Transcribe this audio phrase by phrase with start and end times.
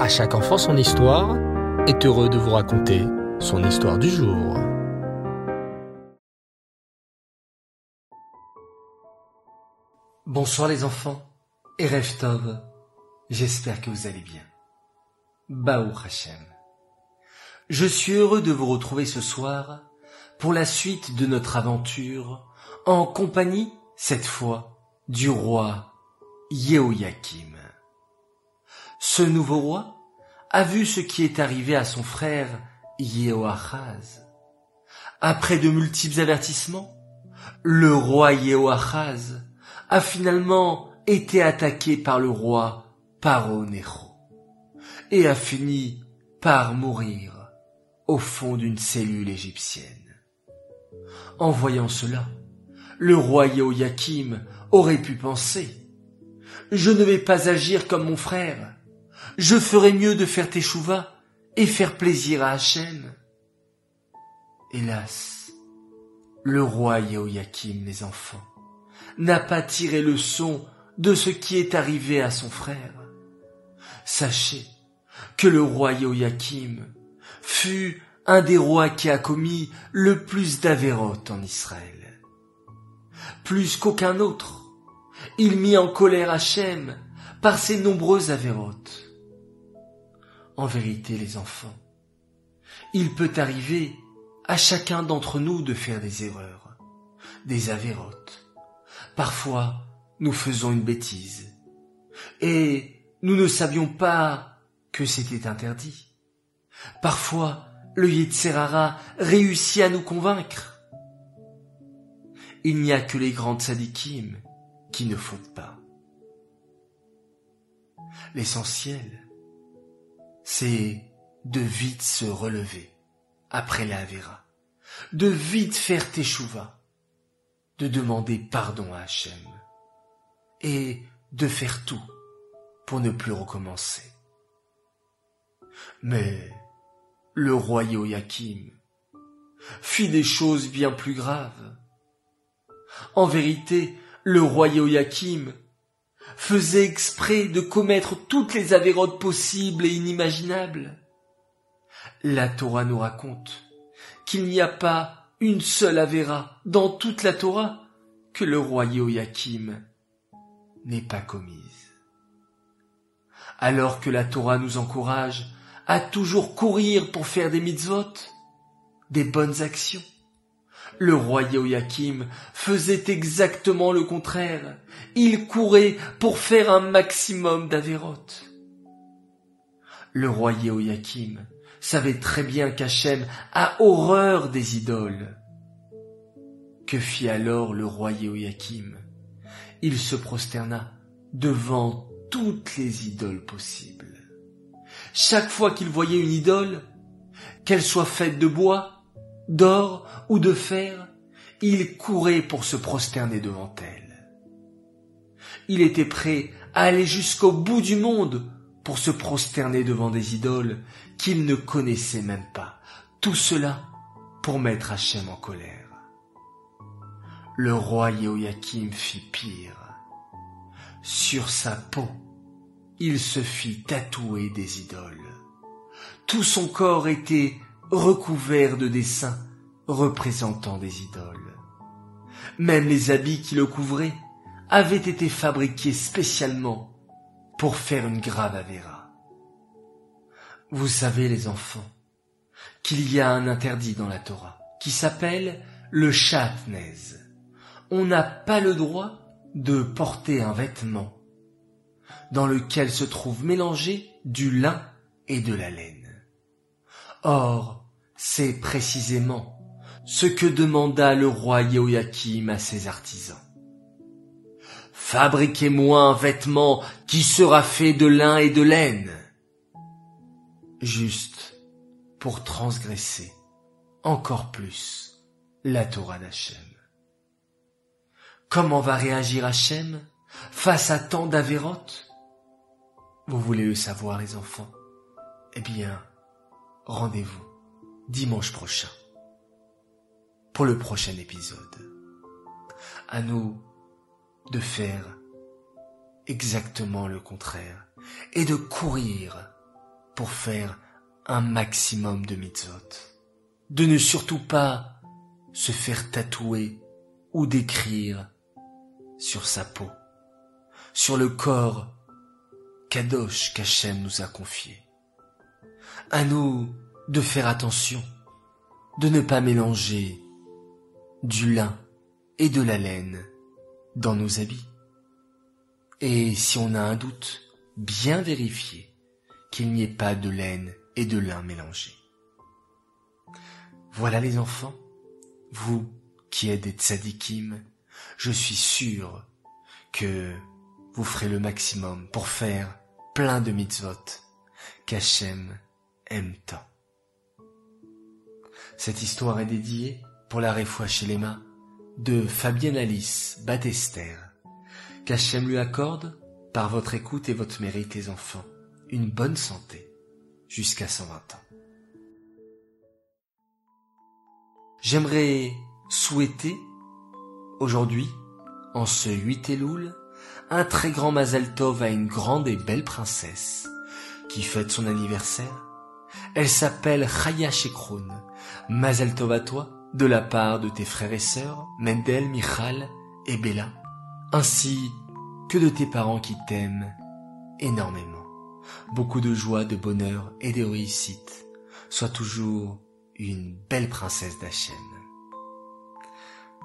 [0.00, 1.36] À chaque enfant son histoire
[1.86, 3.04] est heureux de vous raconter
[3.38, 4.56] son histoire du jour.
[10.24, 11.20] Bonsoir les enfants
[11.78, 11.86] et
[12.18, 12.62] Tov,
[13.28, 14.40] j'espère que vous allez bien.
[15.50, 16.46] Baou Hashem.
[17.68, 19.82] Je suis heureux de vous retrouver ce soir
[20.38, 22.46] pour la suite de notre aventure
[22.86, 24.78] en compagnie, cette fois,
[25.08, 25.92] du roi
[26.50, 27.69] Yehoyakim.
[29.02, 29.96] Ce nouveau roi
[30.50, 32.48] a vu ce qui est arrivé à son frère
[32.98, 34.26] Yehoachaz.
[35.22, 36.94] Après de multiples avertissements,
[37.62, 39.40] le roi Yehoachaz
[39.88, 43.64] a finalement été attaqué par le roi Paro
[45.10, 46.04] et a fini
[46.42, 47.48] par mourir
[48.06, 50.14] au fond d'une cellule égyptienne.
[51.38, 52.26] En voyant cela,
[52.98, 55.88] le roi Yehoyakim aurait pu penser
[56.70, 58.76] Je ne vais pas agir comme mon frère.
[59.38, 61.14] Je ferai mieux de faire teshuva
[61.56, 63.12] et faire plaisir à Hachem.
[64.72, 65.52] Hélas,
[66.44, 68.44] le roi Yehoyakim, les enfants,
[69.18, 70.64] n'a pas tiré le son
[70.98, 72.94] de ce qui est arrivé à son frère.
[74.04, 74.66] Sachez
[75.36, 76.86] que le roi Yehoyakim
[77.42, 82.00] fut un des rois qui a commis le plus d'avérotes en Israël
[83.50, 84.62] plus qu'aucun autre.
[85.36, 86.96] Il mit en colère Hachem
[87.42, 89.09] par ses nombreuses avérotes.
[90.60, 91.74] En vérité, les enfants,
[92.92, 93.96] il peut arriver
[94.46, 96.76] à chacun d'entre nous de faire des erreurs,
[97.46, 98.46] des avérotes.
[99.16, 99.86] Parfois,
[100.18, 101.50] nous faisons une bêtise
[102.42, 104.58] et nous ne savions pas
[104.92, 106.14] que c'était interdit.
[107.00, 107.64] Parfois,
[107.94, 110.78] le Yitzhara réussit à nous convaincre
[112.64, 114.36] il n'y a que les grandes sadikim
[114.92, 115.78] qui ne fautent pas.
[118.34, 119.29] L'essentiel,
[120.52, 121.04] c'est
[121.44, 122.90] de vite se relever
[123.50, 124.44] après la Avera,
[125.12, 126.80] de vite faire teshuva,
[127.78, 129.38] de demander pardon à Hachem
[130.60, 132.02] et de faire tout
[132.84, 134.02] pour ne plus recommencer.
[136.02, 136.52] Mais
[137.34, 138.72] le roi Yoakim
[139.80, 141.76] fit des choses bien plus graves.
[143.14, 145.54] En vérité, le roi Yoakim
[146.36, 150.98] faisait exprès de commettre toutes les avérotes possibles et inimaginables.
[152.22, 153.64] La Torah nous raconte
[154.26, 157.82] qu'il n'y a pas une seule avéra dans toute la Torah
[158.32, 159.82] que le roi Yoakim
[160.84, 161.56] n'ait pas commise.
[163.58, 165.46] Alors que la Torah nous encourage
[165.86, 168.12] à toujours courir pour faire des mitzvot,
[169.10, 170.02] des bonnes actions,
[171.00, 174.76] le roi Yehoyakim faisait exactement le contraire.
[175.16, 178.44] Il courait pour faire un maximum d'avérotes.
[180.12, 181.40] Le roi Yehoyakim
[181.80, 185.38] savait très bien qu'Hachem a horreur des idoles.
[186.86, 188.98] Que fit alors le roi Yehoyakim
[189.80, 190.92] Il se prosterna
[191.32, 194.18] devant toutes les idoles possibles.
[195.14, 196.82] Chaque fois qu'il voyait une idole,
[197.64, 198.99] qu'elle soit faite de bois,
[199.50, 201.08] d'or ou de fer,
[201.60, 204.28] il courait pour se prosterner devant elle.
[205.68, 208.50] Il était prêt à aller jusqu'au bout du monde
[208.84, 210.78] pour se prosterner devant des idoles
[211.18, 212.80] qu'il ne connaissait même pas.
[213.20, 213.82] Tout cela
[214.42, 215.88] pour mettre Hachem en colère.
[217.56, 219.76] Le roi Yehoyakim fit pire.
[221.02, 222.08] Sur sa peau,
[223.00, 225.18] il se fit tatouer des idoles.
[226.26, 227.56] Tout son corps était
[227.90, 229.38] recouvert de dessins
[229.86, 231.56] représentant des idoles.
[232.58, 234.14] Même les habits qui le couvraient
[234.68, 236.92] avaient été fabriqués spécialement
[237.58, 239.10] pour faire une grave avéra.
[240.70, 241.84] Vous savez, les enfants,
[242.82, 246.94] qu'il y a un interdit dans la Torah qui s'appelle le chatnez.
[247.90, 249.18] On n'a pas le droit
[249.54, 251.16] de porter un vêtement
[252.30, 254.82] dans lequel se trouve mélangé du lin
[255.26, 256.24] et de la laine.
[257.24, 257.79] Or,
[258.22, 259.58] c'est précisément
[260.04, 263.40] ce que demanda le roi Yehoyakim à ses artisans.
[264.92, 269.10] Fabriquez-moi un vêtement qui sera fait de lin et de laine.
[270.82, 271.54] Juste
[272.18, 273.32] pour transgresser
[274.02, 275.24] encore plus
[275.64, 276.58] la Torah d'Hachem.
[278.50, 282.06] Comment va réagir Hachem face à tant d'avérotes?
[283.28, 284.70] Vous voulez le savoir, les enfants?
[285.54, 285.98] Eh bien,
[286.84, 287.49] rendez-vous
[288.10, 288.88] dimanche prochain
[290.52, 291.76] pour le prochain épisode.
[293.08, 293.62] À nous
[294.50, 295.16] de faire
[296.26, 297.86] exactement le contraire
[298.32, 299.52] et de courir
[300.16, 300.76] pour faire
[301.26, 302.90] un maximum de mitzvot.
[303.70, 305.00] De ne surtout pas
[305.52, 306.80] se faire tatouer
[307.32, 308.28] ou d'écrire
[309.18, 309.88] sur sa peau,
[310.92, 311.94] sur le corps
[312.90, 314.82] Kadosh qu'Hachem nous a confié.
[316.10, 316.74] À nous
[317.10, 318.04] de faire attention,
[318.98, 320.22] de ne pas mélanger
[321.24, 321.76] du lin
[322.38, 323.20] et de la laine
[323.96, 324.64] dans nos habits.
[326.00, 327.42] Et si on a un doute,
[327.76, 328.94] bien vérifier
[329.50, 331.96] qu'il n'y ait pas de laine et de lin mélangés.
[333.90, 334.74] Voilà les enfants,
[335.50, 335.92] vous
[336.30, 337.60] qui êtes des tzadikim,
[338.18, 339.26] je suis sûr
[339.92, 340.32] que
[340.94, 342.78] vous ferez le maximum pour faire
[343.16, 343.98] plein de mitzvot
[344.86, 345.58] qu'Hachem
[346.08, 346.69] aime tant.
[348.80, 350.00] Cette histoire est dédiée
[350.30, 351.42] pour la réfoua chez les mains
[351.98, 354.16] de Fabienne Alice Batester,
[355.04, 356.18] qu'Hachem lui accorde,
[356.54, 358.46] par votre écoute et votre mérite les enfants,
[358.88, 359.92] une bonne santé
[360.48, 361.56] jusqu'à 120 ans.
[364.80, 365.52] J'aimerais
[365.90, 366.56] souhaiter
[367.60, 368.08] aujourd'hui,
[368.72, 369.94] en ce 8 Elul,
[370.48, 373.68] un très grand Mazel Tov à une grande et belle princesse
[374.30, 375.66] qui fête son anniversaire.
[376.34, 378.10] Elle s'appelle Chaya Shekroun.
[378.70, 382.88] Mazel Tov toi, de la part de tes frères et sœurs, Mendel, Michal
[383.26, 383.66] et Bella,
[384.32, 384.78] ainsi
[385.48, 386.94] que de tes parents qui t'aiment
[387.58, 388.24] énormément.
[388.94, 391.46] Beaucoup de joie, de bonheur et de réussite.
[391.88, 392.78] Sois toujours
[393.16, 394.76] une belle princesse d'Hachem.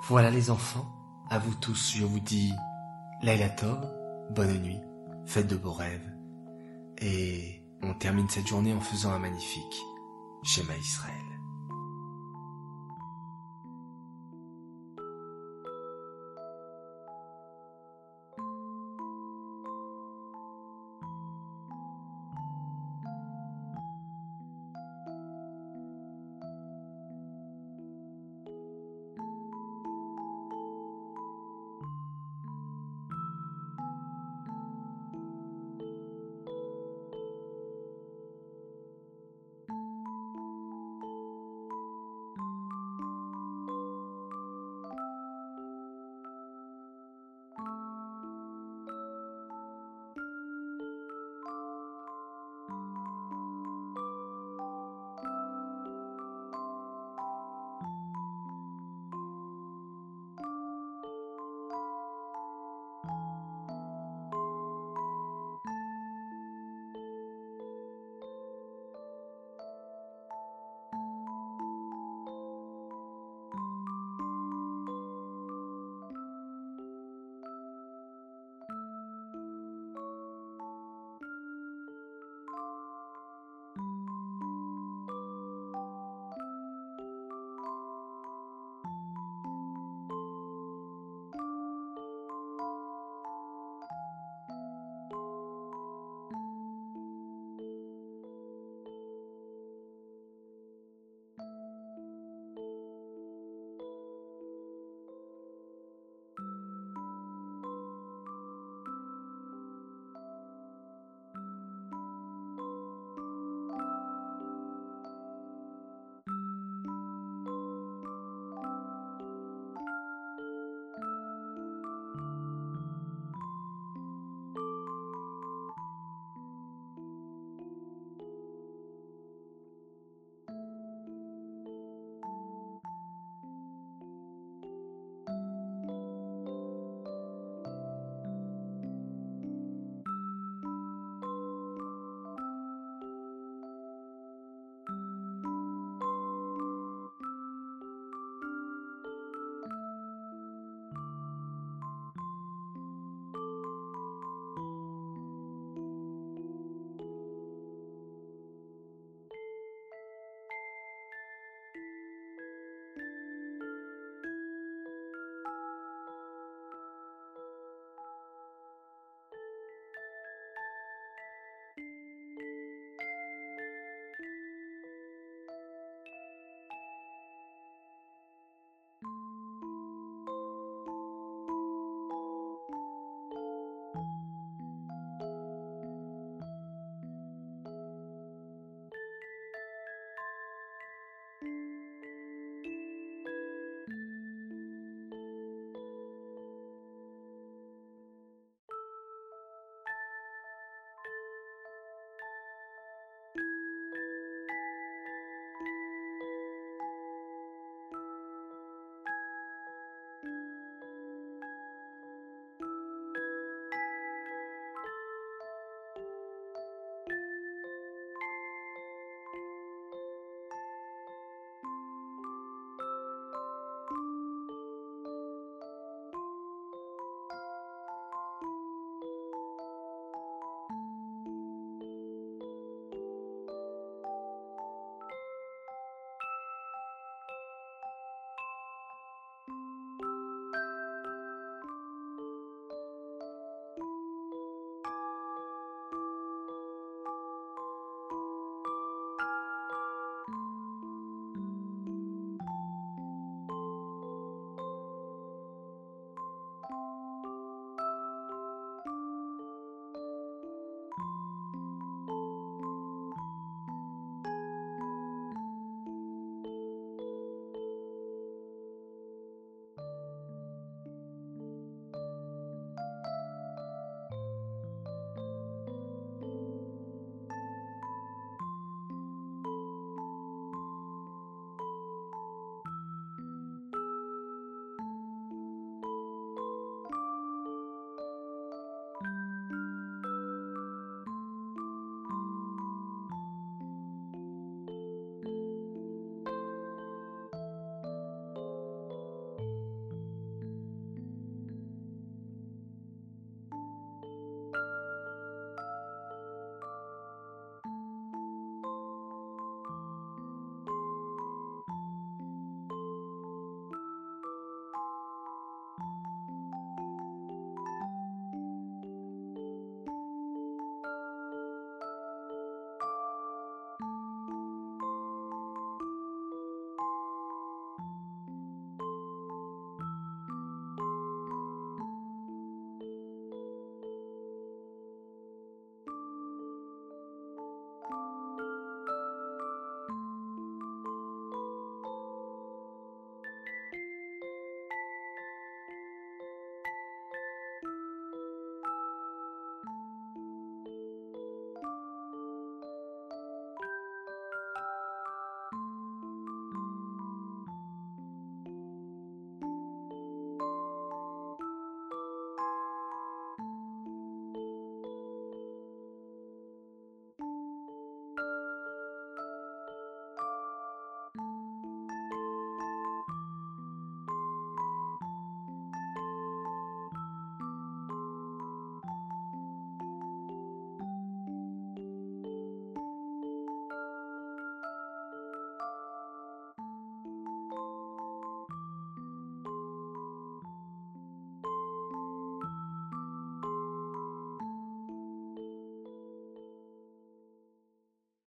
[0.03, 0.85] Voilà les enfants,
[1.31, 2.53] à vous tous je vous dis
[3.23, 3.79] Laila Tov,
[4.29, 4.79] bonne nuit,
[5.25, 6.13] faites de beaux rêves.
[6.99, 9.81] Et on termine cette journée en faisant un magnifique
[10.43, 11.24] Schéma Israël.